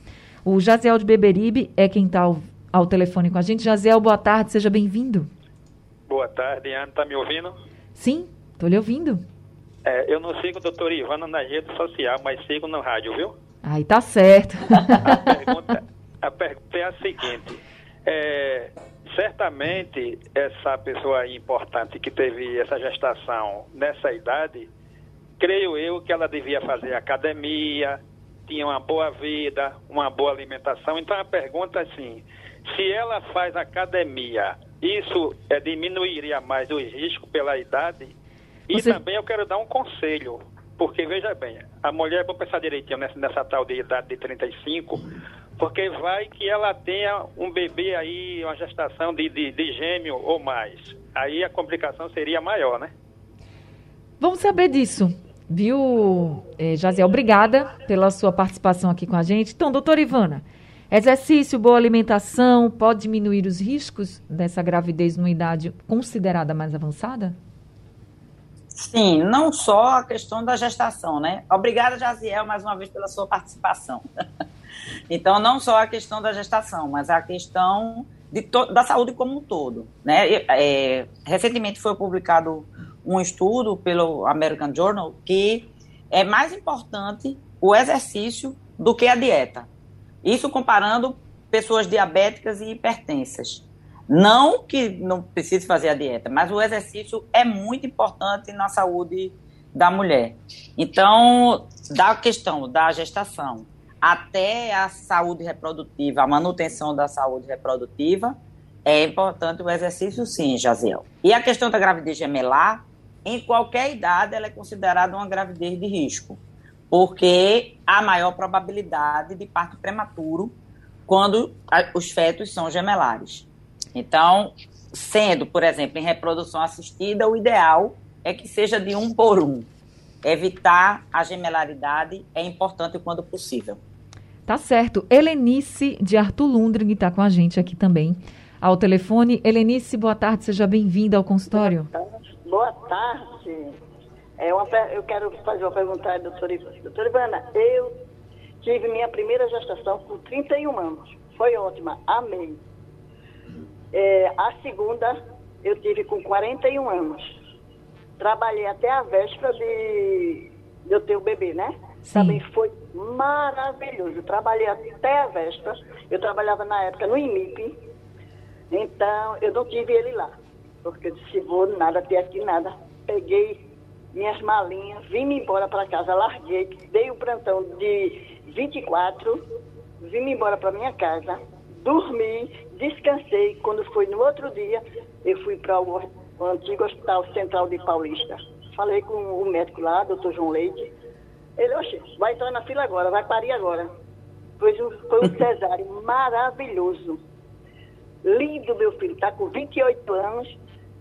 O 0.43 0.59
Jaziel 0.59 0.97
de 0.97 1.05
Beberibe 1.05 1.69
é 1.77 1.87
quem 1.87 2.07
está 2.07 2.27
ao, 2.71 2.85
telefone 2.85 3.29
com 3.29 3.37
a 3.37 3.41
gente. 3.41 3.63
Jaziel, 3.63 3.99
boa 3.99 4.17
tarde, 4.17 4.51
seja 4.51 4.69
bem-vindo. 4.69 5.27
Boa 6.07 6.27
tarde, 6.27 6.73
Ana, 6.73 6.87
está 6.87 7.05
me 7.05 7.15
ouvindo? 7.15 7.53
Sim, 7.93 8.27
estou 8.53 8.69
lhe 8.69 8.77
ouvindo. 8.77 9.19
É, 9.83 10.13
eu 10.13 10.19
não 10.19 10.39
sigo 10.41 10.59
o 10.59 10.61
doutor 10.61 10.91
Ivana 10.91 11.27
na 11.27 11.41
rede 11.41 11.75
social, 11.75 12.17
mas 12.23 12.45
sigo 12.45 12.67
no 12.67 12.81
rádio, 12.81 13.15
viu? 13.15 13.35
Aí 13.63 13.83
tá 13.83 14.01
certo. 14.01 14.55
A 14.73 15.35
pergunta, 15.35 15.83
a 16.21 16.31
pergunta 16.31 16.77
é 16.77 16.83
a 16.83 16.93
seguinte. 16.93 17.59
É, 18.05 18.71
certamente 19.15 20.19
essa 20.33 20.77
pessoa 20.77 21.27
importante 21.27 21.99
que 21.99 22.11
teve 22.11 22.59
essa 22.59 22.79
gestação 22.79 23.65
nessa 23.73 24.11
idade, 24.11 24.69
creio 25.39 25.77
eu 25.77 26.01
que 26.01 26.11
ela 26.11 26.27
devia 26.27 26.61
fazer 26.61 26.93
academia, 26.93 27.99
tinha 28.47 28.65
uma 28.65 28.79
boa 28.79 29.11
vida, 29.11 29.75
uma 29.89 30.09
boa 30.09 30.31
alimentação. 30.31 30.97
Então 30.97 31.17
a 31.17 31.25
pergunta 31.25 31.79
é 31.79 31.83
assim, 31.83 32.23
se 32.75 32.91
ela 32.91 33.21
faz 33.33 33.55
academia, 33.55 34.55
isso 34.81 35.35
é, 35.49 35.59
diminuiria 35.59 36.41
mais 36.41 36.69
o 36.69 36.77
risco 36.77 37.27
pela 37.27 37.57
idade? 37.57 38.15
E 38.67 38.81
Você... 38.81 38.93
também 38.93 39.15
eu 39.15 39.23
quero 39.23 39.45
dar 39.45 39.57
um 39.57 39.65
conselho, 39.65 40.39
porque 40.77 41.05
veja 41.05 41.33
bem, 41.33 41.59
a 41.83 41.91
mulher, 41.91 42.25
vou 42.25 42.35
pensar 42.35 42.59
direitinho 42.59 42.97
nessa, 42.97 43.19
nessa 43.19 43.43
tal 43.43 43.65
de 43.65 43.79
idade 43.79 44.07
de 44.07 44.17
35, 44.17 44.99
porque 45.57 45.89
vai 45.89 46.25
que 46.27 46.49
ela 46.49 46.73
tenha 46.73 47.25
um 47.37 47.51
bebê 47.51 47.95
aí, 47.95 48.43
uma 48.43 48.55
gestação 48.55 49.13
de, 49.13 49.29
de, 49.29 49.51
de 49.51 49.73
gêmeo 49.73 50.15
ou 50.15 50.39
mais. 50.39 50.79
Aí 51.13 51.43
a 51.43 51.49
complicação 51.49 52.09
seria 52.09 52.41
maior, 52.41 52.79
né? 52.79 52.91
Vamos 54.19 54.39
saber 54.39 54.69
disso. 54.69 55.09
Viu, 55.49 56.45
eh, 56.57 56.75
Jaziel? 56.77 57.07
Obrigada 57.07 57.75
pela 57.85 58.09
sua 58.09 58.31
participação 58.31 58.89
aqui 58.89 59.05
com 59.05 59.17
a 59.17 59.23
gente. 59.23 59.53
Então, 59.53 59.71
doutora 59.71 59.99
Ivana, 59.99 60.43
exercício, 60.91 61.57
boa 61.57 61.77
alimentação 61.77 62.69
pode 62.69 63.01
diminuir 63.01 63.45
os 63.45 63.59
riscos 63.59 64.21
dessa 64.29 64.61
gravidez 64.61 65.15
numa 65.15 65.29
idade 65.29 65.73
considerada 65.87 66.53
mais 66.53 66.75
avançada? 66.75 67.35
Sim, 68.67 69.23
não 69.23 69.53
só 69.53 69.99
a 69.99 70.03
questão 70.03 70.43
da 70.43 70.55
gestação, 70.55 71.19
né? 71.19 71.43
Obrigada, 71.49 71.97
Jaziel, 71.97 72.45
mais 72.45 72.63
uma 72.63 72.75
vez 72.75 72.89
pela 72.89 73.07
sua 73.07 73.27
participação. 73.27 74.01
então, 75.09 75.39
não 75.39 75.59
só 75.59 75.77
a 75.77 75.87
questão 75.87 76.21
da 76.21 76.33
gestação, 76.33 76.89
mas 76.89 77.09
a 77.09 77.21
questão 77.21 78.05
da 78.73 78.83
saúde 78.83 79.13
como 79.13 79.37
um 79.37 79.41
todo, 79.41 79.87
né? 80.03 80.45
É, 80.47 81.07
recentemente 81.25 81.79
foi 81.79 81.95
publicado 81.95 82.65
um 83.05 83.19
estudo 83.19 83.75
pelo 83.75 84.25
American 84.25 84.73
Journal 84.73 85.13
que 85.25 85.69
é 86.09 86.23
mais 86.23 86.53
importante 86.53 87.37
o 87.59 87.75
exercício 87.75 88.55
do 88.79 88.95
que 88.95 89.07
a 89.07 89.15
dieta. 89.15 89.67
Isso 90.23 90.49
comparando 90.49 91.15
pessoas 91.49 91.87
diabéticas 91.87 92.61
e 92.61 92.71
hipertensas. 92.71 93.67
Não 94.07 94.63
que 94.63 94.89
não 94.89 95.21
precise 95.21 95.65
fazer 95.65 95.89
a 95.89 95.93
dieta, 95.93 96.29
mas 96.29 96.51
o 96.51 96.61
exercício 96.61 97.25
é 97.31 97.45
muito 97.45 97.85
importante 97.85 98.51
na 98.51 98.67
saúde 98.67 99.31
da 99.73 99.89
mulher. 99.89 100.35
Então, 100.77 101.67
da 101.91 102.15
questão 102.15 102.69
da 102.69 102.91
gestação 102.91 103.65
até 104.01 104.73
a 104.73 104.89
saúde 104.89 105.43
reprodutiva, 105.43 106.23
a 106.23 106.27
manutenção 106.27 106.95
da 106.95 107.07
saúde 107.07 107.47
reprodutiva, 107.47 108.35
é 108.83 109.03
importante 109.03 109.61
o 109.61 109.69
exercício 109.69 110.25
sim, 110.25 110.57
Jaziel. 110.57 111.05
E 111.23 111.31
a 111.33 111.41
questão 111.41 111.69
da 111.69 111.77
gravidez 111.77 112.17
gemelar, 112.17 112.83
em 113.23 113.39
qualquer 113.39 113.93
idade, 113.93 114.33
ela 114.33 114.47
é 114.47 114.49
considerada 114.49 115.15
uma 115.15 115.27
gravidez 115.27 115.79
de 115.79 115.85
risco, 115.85 116.37
porque 116.91 117.77
há 117.87 118.01
maior 118.01 118.33
probabilidade 118.33 119.33
de 119.35 119.45
parto 119.45 119.77
prematuro 119.77 120.51
quando 121.07 121.53
os 121.95 122.11
fetos 122.11 122.53
são 122.53 122.69
gemelares. 122.69 123.47
Então, 123.95 124.51
sendo, 124.91 125.45
por 125.45 125.63
exemplo, 125.63 125.97
em 125.97 126.03
reprodução 126.03 126.61
assistida, 126.61 127.29
o 127.29 127.37
ideal 127.37 127.95
é 128.25 128.33
que 128.33 128.45
seja 128.45 128.77
de 128.77 128.93
um 128.93 129.13
por 129.13 129.41
um. 129.41 129.63
Evitar 130.21 131.05
a 131.13 131.23
gemelaridade 131.23 132.25
é 132.35 132.43
importante 132.43 132.99
quando 132.99 133.23
possível. 133.23 133.77
Tá 134.45 134.57
certo. 134.57 135.05
Helenice 135.09 135.97
de 136.01 136.17
Arthur 136.17 136.45
Lundring 136.45 136.91
está 136.91 137.09
com 137.09 137.21
a 137.21 137.29
gente 137.29 137.57
aqui 137.57 137.73
também 137.73 138.17
ao 138.59 138.75
telefone. 138.75 139.39
Helenice, 139.45 139.95
boa 139.95 140.13
tarde, 140.13 140.43
seja 140.43 140.67
bem-vinda 140.67 141.15
ao 141.15 141.23
consultório. 141.23 141.87
Boa 141.89 142.03
tarde. 142.03 142.37
Boa 142.49 142.71
tarde. 142.89 143.90
É 144.41 144.51
uma, 144.51 144.67
eu 144.91 145.03
quero 145.03 145.29
fazer 145.43 145.63
uma 145.63 145.71
pergunta 145.71 146.11
à 146.11 146.17
doutora 146.17 146.51
Ivana. 146.51 146.81
Doutora 146.81 147.09
Ivana, 147.09 147.51
eu 147.53 147.95
tive 148.61 148.87
minha 148.87 149.07
primeira 149.07 149.47
gestação 149.47 149.99
com 149.99 150.17
31 150.17 150.79
anos. 150.79 151.15
Foi 151.37 151.55
ótima, 151.55 151.99
amei. 152.07 152.57
É, 153.93 154.33
a 154.35 154.51
segunda 154.63 155.23
eu 155.63 155.79
tive 155.79 156.03
com 156.05 156.23
41 156.23 156.89
anos. 156.89 157.39
Trabalhei 158.17 158.65
até 158.65 158.89
a 158.89 159.03
véspera 159.03 159.53
de, 159.53 160.51
de 160.87 160.91
eu 160.91 161.01
ter 161.01 161.17
o 161.17 161.21
bebê, 161.21 161.53
né? 161.53 161.75
Sim. 162.01 162.13
Também 162.13 162.39
foi 162.39 162.71
maravilhoso. 162.95 164.23
trabalhei 164.23 164.65
até 164.65 165.19
a 165.19 165.27
véspera. 165.27 165.77
Eu 166.09 166.19
trabalhava 166.19 166.65
na 166.65 166.85
época 166.85 167.05
no 167.05 167.15
IMIP. 167.15 167.77
Então, 168.71 169.37
eu 169.39 169.53
não 169.53 169.65
tive 169.65 169.93
ele 169.93 170.13
lá. 170.13 170.31
Porque 170.81 171.09
eu 171.09 171.13
disse, 171.13 171.41
vou 171.41 171.67
nada, 171.77 172.01
ter 172.01 172.17
aqui 172.17 172.43
nada. 172.43 172.73
Peguei 173.05 173.70
minhas 174.13 174.41
malinhas, 174.41 175.05
vim 175.05 175.31
embora 175.31 175.67
para 175.67 175.87
casa, 175.87 176.13
larguei, 176.13 176.65
dei 176.91 177.09
o 177.11 177.15
plantão 177.15 177.63
de 177.77 178.39
24, 178.47 179.43
vim 180.01 180.29
embora 180.29 180.57
para 180.57 180.71
minha 180.71 180.93
casa 180.93 181.39
dormi, 181.83 182.47
descansei. 182.77 183.55
Quando 183.55 183.83
foi 183.91 184.05
no 184.07 184.19
outro 184.19 184.49
dia, 184.51 184.81
eu 185.25 185.41
fui 185.43 185.57
para 185.57 185.79
o, 185.79 186.01
o, 186.39 186.45
antigo 186.45 186.83
Hospital 186.83 187.25
Central 187.33 187.69
de 187.69 187.77
Paulista. 187.79 188.37
Falei 188.75 189.01
com 189.01 189.41
o 189.41 189.45
médico 189.45 189.81
lá, 189.81 190.03
doutor 190.03 190.33
João 190.33 190.49
Leite. 190.49 190.93
Ele, 191.57 191.75
oxe, 191.75 192.01
vai 192.17 192.33
entrar 192.33 192.51
na 192.51 192.61
fila 192.63 192.83
agora, 192.83 193.11
vai 193.11 193.25
parir 193.25 193.51
agora. 193.51 193.89
Foi 194.59 194.73
um, 194.81 194.91
foi 195.09 195.19
um 195.21 195.37
cesárea 195.37 195.85
maravilhoso. 195.85 197.19
Lindo, 198.23 198.75
meu 198.75 198.91
filho, 198.93 199.13
está 199.13 199.31
com 199.31 199.47
28 199.49 200.13
anos. 200.13 200.57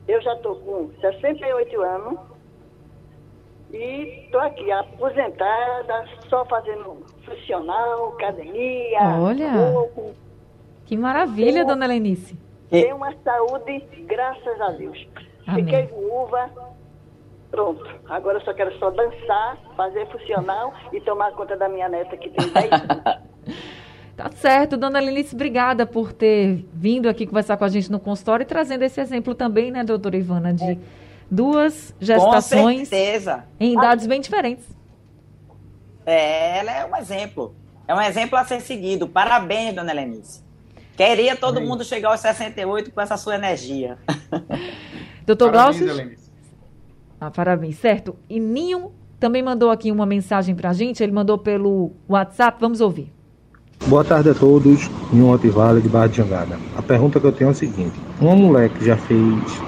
Eu 0.09 0.21
já 0.23 0.35
estou 0.35 0.57
com 0.57 0.91
68 1.01 1.81
anos. 1.83 2.19
E 3.73 4.25
estou 4.25 4.41
aqui, 4.41 4.71
aposentada, 4.71 6.05
só 6.29 6.45
fazendo 6.47 7.05
funcional, 7.25 8.09
academia, 8.15 9.19
Olha. 9.21 9.53
Pouco, 9.73 10.15
que 10.87 10.97
maravilha, 10.97 11.65
dona 11.65 11.87
Lenice. 11.87 12.37
Tenho 12.69 12.97
uma 12.97 13.15
saúde, 13.25 13.79
graças 14.07 14.61
a 14.61 14.71
Deus. 14.71 15.07
Amém. 15.47 15.65
Fiquei 15.65 15.87
viúva, 15.87 16.51
pronto. 17.49 17.85
Agora 18.09 18.39
eu 18.39 18.43
só 18.43 18.53
quero 18.53 18.77
só 18.79 18.91
dançar, 18.91 19.57
fazer 19.77 20.07
funcional 20.09 20.75
e 20.93 21.01
tomar 21.01 21.33
conta 21.33 21.57
da 21.57 21.69
minha 21.69 21.89
neta 21.89 22.17
que 22.17 22.31
tem 22.31 22.49
10 22.49 22.73
anos. 22.73 23.31
Tá 24.17 24.31
certo, 24.33 24.77
dona 24.77 25.01
Lenice, 25.01 25.35
obrigada 25.35 25.87
por 25.87 26.13
ter 26.13 26.67
vindo 26.75 27.09
aqui 27.09 27.27
conversar 27.27 27.57
com 27.57 27.65
a 27.65 27.69
gente 27.69 27.91
no 27.91 27.99
consultório 27.99 28.43
e 28.45 28.47
trazendo 28.47 28.83
esse 28.83 29.01
exemplo 29.01 29.35
também, 29.35 29.71
né, 29.71 29.83
doutora 29.83 30.15
Ivana, 30.15 30.53
de 30.53 30.73
é. 30.73 30.79
Duas 31.31 31.95
gestações 32.01 32.91
em 33.59 33.75
idades 33.75 34.07
bem 34.07 34.21
diferentes. 34.21 34.65
É, 36.05 36.59
ela 36.59 36.71
é 36.73 36.87
um 36.87 36.97
exemplo. 36.97 37.55
É 37.87 37.95
um 37.95 38.01
exemplo 38.01 38.39
a 38.39 38.45
ser 38.45 38.61
seguido. 38.61 39.09
Parabéns, 39.09 39.75
dona 39.75 39.93
Lenice. 39.93 40.43
Queria 40.97 41.37
todo 41.37 41.59
Amém. 41.59 41.69
mundo 41.69 41.85
chegar 41.85 42.11
aos 42.11 42.21
68 42.21 42.91
com 42.91 43.01
essa 43.01 43.17
sua 43.17 43.35
energia. 43.35 43.97
Doutor 45.25 45.51
Glaucio? 45.51 45.87
Ah, 47.21 47.31
parabéns, 47.31 47.79
certo. 47.79 48.17
E 48.29 48.41
Ninho 48.41 48.93
também 49.19 49.43
mandou 49.43 49.71
aqui 49.71 49.93
uma 49.93 50.07
mensagem 50.07 50.55
para 50.55 50.71
a 50.71 50.73
gente, 50.73 51.03
ele 51.03 51.13
mandou 51.13 51.39
pelo 51.39 51.93
WhatsApp, 52.09 52.59
vamos 52.61 52.81
ouvir. 52.81 53.13
Boa 53.87 54.05
tarde 54.05 54.31
a 54.31 54.35
todos, 54.35 54.89
Ninho 55.13 55.31
Otivale 55.31 55.81
de 55.81 55.89
Barra 55.89 56.07
de 56.07 56.19
Jangada. 56.19 56.59
A 56.77 56.83
pergunta 56.83 57.19
que 57.19 57.27
eu 57.27 57.33
tenho 57.33 57.49
é 57.49 57.53
o 57.53 57.55
seguinte, 57.55 57.99
uma 58.21 58.35
mulher 58.35 58.69
que 58.71 58.85
já 58.85 58.97
fez 58.97 59.21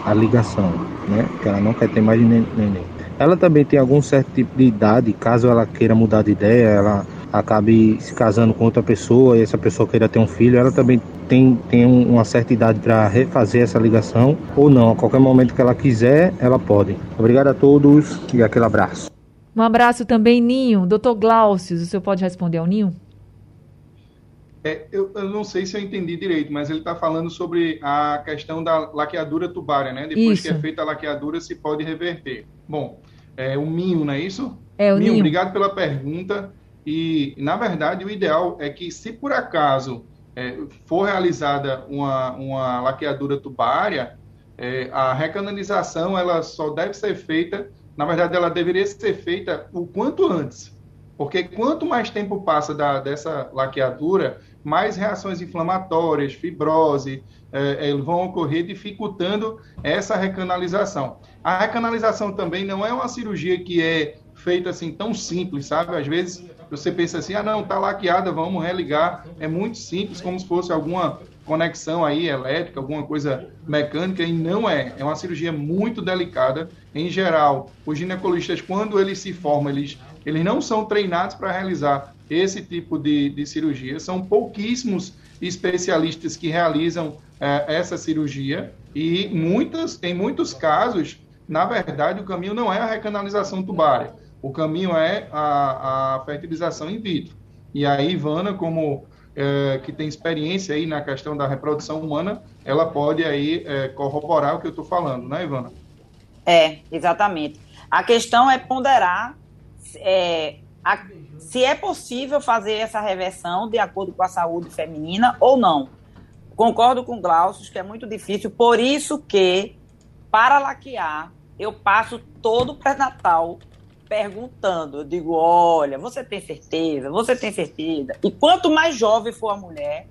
a 0.05 0.12
ligação, 0.12 0.72
né, 1.08 1.26
que 1.42 1.48
ela 1.48 1.60
não 1.60 1.72
quer 1.72 1.88
ter 1.88 2.00
mais 2.00 2.20
neném, 2.20 2.84
ela 3.18 3.36
também 3.36 3.64
tem 3.64 3.78
algum 3.78 4.02
certo 4.02 4.30
tipo 4.34 4.56
de 4.56 4.64
idade, 4.64 5.12
caso 5.12 5.48
ela 5.48 5.66
queira 5.66 5.94
mudar 5.94 6.22
de 6.22 6.32
ideia, 6.32 6.68
ela 6.68 7.06
acabe 7.32 7.96
se 8.00 8.12
casando 8.12 8.52
com 8.52 8.64
outra 8.64 8.82
pessoa 8.82 9.38
e 9.38 9.42
essa 9.42 9.56
pessoa 9.56 9.88
queira 9.88 10.08
ter 10.08 10.18
um 10.18 10.26
filho, 10.26 10.58
ela 10.58 10.70
também 10.70 11.00
tem, 11.28 11.58
tem 11.68 11.86
uma 11.86 12.24
certa 12.24 12.52
idade 12.52 12.80
para 12.80 13.08
refazer 13.08 13.62
essa 13.62 13.78
ligação 13.78 14.36
ou 14.54 14.68
não. 14.68 14.90
A 14.90 14.96
qualquer 14.96 15.18
momento 15.18 15.54
que 15.54 15.60
ela 15.60 15.74
quiser, 15.74 16.34
ela 16.38 16.58
pode. 16.58 16.96
Obrigado 17.18 17.46
a 17.46 17.54
todos 17.54 18.20
e 18.34 18.42
aquele 18.42 18.64
abraço. 18.64 19.10
Um 19.56 19.62
abraço 19.62 20.04
também, 20.04 20.40
Ninho. 20.40 20.86
Doutor 20.86 21.14
Glaucio, 21.14 21.76
o 21.76 21.80
senhor 21.80 22.02
pode 22.02 22.22
responder 22.22 22.58
ao 22.58 22.66
Ninho? 22.66 22.92
É, 24.64 24.87
eu, 24.92 25.11
eu, 25.14 25.29
não 25.29 25.42
sei 25.42 25.66
se 25.66 25.77
eu 25.77 25.81
entendi 25.81 26.16
direito, 26.16 26.53
mas 26.53 26.70
ele 26.70 26.79
está 26.79 26.94
falando 26.94 27.29
sobre 27.29 27.81
a 27.83 28.22
questão 28.25 28.62
da 28.62 28.90
laqueadura 28.90 29.48
tubária, 29.48 29.92
né? 29.92 30.07
Depois 30.07 30.38
isso. 30.38 30.42
que 30.42 30.55
é 30.55 30.59
feita 30.61 30.83
a 30.83 30.85
laqueadura, 30.85 31.40
se 31.40 31.57
pode 31.57 31.83
reverter. 31.83 32.46
Bom, 32.68 33.01
é 33.37 33.59
o 33.59 33.66
minho, 33.66 34.05
não 34.05 34.12
é 34.12 34.20
isso? 34.20 34.57
É 34.79 34.94
o 34.94 34.98
minho. 34.98 35.16
Obrigado 35.16 35.53
pela 35.53 35.70
pergunta. 35.75 36.53
E, 36.87 37.35
na 37.37 37.57
verdade, 37.57 38.05
o 38.05 38.11
ideal 38.11 38.57
é 38.61 38.70
que, 38.70 38.90
se 38.90 39.12
por 39.12 39.33
acaso 39.33 40.05
é, 40.37 40.57
for 40.87 41.05
realizada 41.05 41.85
uma, 41.88 42.33
uma 42.33 42.81
laqueadura 42.83 43.37
tubária, 43.38 44.16
é, 44.57 44.88
a 44.92 45.12
recanalização 45.12 46.16
ela 46.16 46.42
só 46.42 46.70
deve 46.70 46.94
ser 46.94 47.16
feita, 47.16 47.68
na 47.96 48.05
verdade, 48.05 48.37
ela 48.37 48.48
deveria 48.48 48.87
ser 48.87 49.14
feita 49.14 49.66
o 49.72 49.87
quanto 49.87 50.27
antes. 50.27 50.72
Porque 51.16 51.44
quanto 51.44 51.87
mais 51.87 52.11
tempo 52.11 52.42
passa 52.42 52.75
da, 52.75 52.98
dessa 52.98 53.51
laqueadura, 53.53 54.40
mais 54.64 54.96
reações 54.96 55.40
inflamatórias, 55.40 56.33
fibrose, 56.35 57.22
é, 57.51 57.92
vão 57.94 58.25
ocorrer, 58.25 58.64
dificultando 58.64 59.61
essa 59.83 60.16
recanalização. 60.16 61.18
A 61.42 61.59
recanalização 61.59 62.33
também 62.33 62.64
não 62.64 62.87
é 62.87 62.92
uma 62.92 63.09
cirurgia 63.09 63.59
que 63.59 63.83
é 63.83 64.16
feita 64.35 64.70
assim 64.70 64.92
tão 64.92 65.12
simples, 65.12 65.66
sabe? 65.66 65.96
Às 65.96 66.07
vezes 66.07 66.44
você 66.70 66.90
pensa 66.90 67.18
assim, 67.18 67.35
ah 67.35 67.42
não, 67.42 67.62
tá 67.62 67.79
laqueada, 67.79 68.33
vamos 68.33 68.62
religar. 68.62 69.27
É 69.38 69.46
muito 69.46 69.77
simples, 69.79 70.20
como 70.20 70.38
se 70.38 70.46
fosse 70.46 70.72
alguma 70.72 71.20
conexão 71.44 72.05
aí 72.05 72.29
elétrica, 72.29 72.81
alguma 72.81 73.03
coisa 73.03 73.51
mecânica, 73.66 74.22
e 74.22 74.33
não 74.33 74.68
é. 74.68 74.94
É 74.96 75.05
uma 75.05 75.16
cirurgia 75.16 75.53
muito 75.53 76.01
delicada. 76.01 76.68
Em 76.94 77.11
geral, 77.11 77.70
os 77.85 77.98
ginecologistas, 77.98 78.61
quando 78.61 78.98
eles 79.01 79.18
se 79.18 79.33
formam, 79.33 79.70
eles, 79.70 79.98
eles 80.25 80.44
não 80.44 80.61
são 80.61 80.85
treinados 80.85 81.35
para 81.35 81.53
realizar 81.53 82.14
esse 82.32 82.62
tipo 82.62 82.98
de, 82.98 83.30
de 83.30 83.46
cirurgia. 83.46 83.98
São 84.00 84.22
pouquíssimos 84.22 85.14
especialistas 85.40 86.36
que 86.36 86.48
realizam 86.48 87.16
é, 87.40 87.64
essa 87.68 87.96
cirurgia 87.96 88.72
e 88.94 89.28
muitas, 89.28 89.98
em 90.02 90.14
muitos 90.14 90.54
casos, 90.54 91.18
na 91.48 91.64
verdade, 91.64 92.20
o 92.20 92.24
caminho 92.24 92.54
não 92.54 92.72
é 92.72 92.78
a 92.78 92.86
recanalização 92.86 93.62
tubária. 93.62 94.12
O 94.40 94.50
caminho 94.50 94.96
é 94.96 95.28
a, 95.32 96.16
a 96.16 96.24
fertilização 96.24 96.90
in 96.90 96.98
vitro. 96.98 97.36
E 97.74 97.86
aí, 97.86 98.12
Ivana, 98.12 98.52
como 98.54 99.06
é, 99.34 99.80
que 99.82 99.92
tem 99.92 100.08
experiência 100.08 100.74
aí 100.74 100.86
na 100.86 101.00
questão 101.00 101.36
da 101.36 101.46
reprodução 101.46 102.00
humana, 102.00 102.42
ela 102.64 102.86
pode 102.86 103.24
aí 103.24 103.64
é, 103.66 103.88
corroborar 103.88 104.56
o 104.56 104.60
que 104.60 104.66
eu 104.66 104.70
estou 104.70 104.84
falando, 104.84 105.28
né, 105.28 105.44
Ivana? 105.44 105.72
É, 106.44 106.78
exatamente. 106.90 107.60
A 107.90 108.02
questão 108.02 108.50
é 108.50 108.58
ponderar 108.58 109.36
é, 109.96 110.56
a, 110.84 111.06
se 111.38 111.64
é 111.64 111.74
possível 111.74 112.40
fazer 112.40 112.74
essa 112.74 113.00
reversão 113.00 113.68
de 113.68 113.78
acordo 113.78 114.12
com 114.12 114.22
a 114.22 114.28
saúde 114.28 114.70
feminina 114.70 115.36
ou 115.40 115.56
não. 115.56 115.88
Concordo 116.56 117.04
com 117.04 117.20
Glaucio 117.20 117.70
que 117.70 117.78
é 117.78 117.82
muito 117.82 118.06
difícil, 118.06 118.50
por 118.50 118.78
isso 118.78 119.18
que, 119.18 119.76
para 120.30 120.58
laquear, 120.58 121.32
eu 121.58 121.72
passo 121.72 122.18
todo 122.40 122.72
o 122.72 122.76
pré-natal 122.76 123.58
perguntando. 124.08 124.98
Eu 124.98 125.04
digo: 125.04 125.32
olha, 125.32 125.98
você 125.98 126.22
tem 126.22 126.40
certeza? 126.40 127.10
Você 127.10 127.34
tem 127.34 127.52
certeza? 127.52 128.12
E 128.22 128.30
quanto 128.30 128.70
mais 128.70 128.94
jovem 128.94 129.32
for 129.32 129.50
a 129.50 129.56
mulher, 129.56 130.06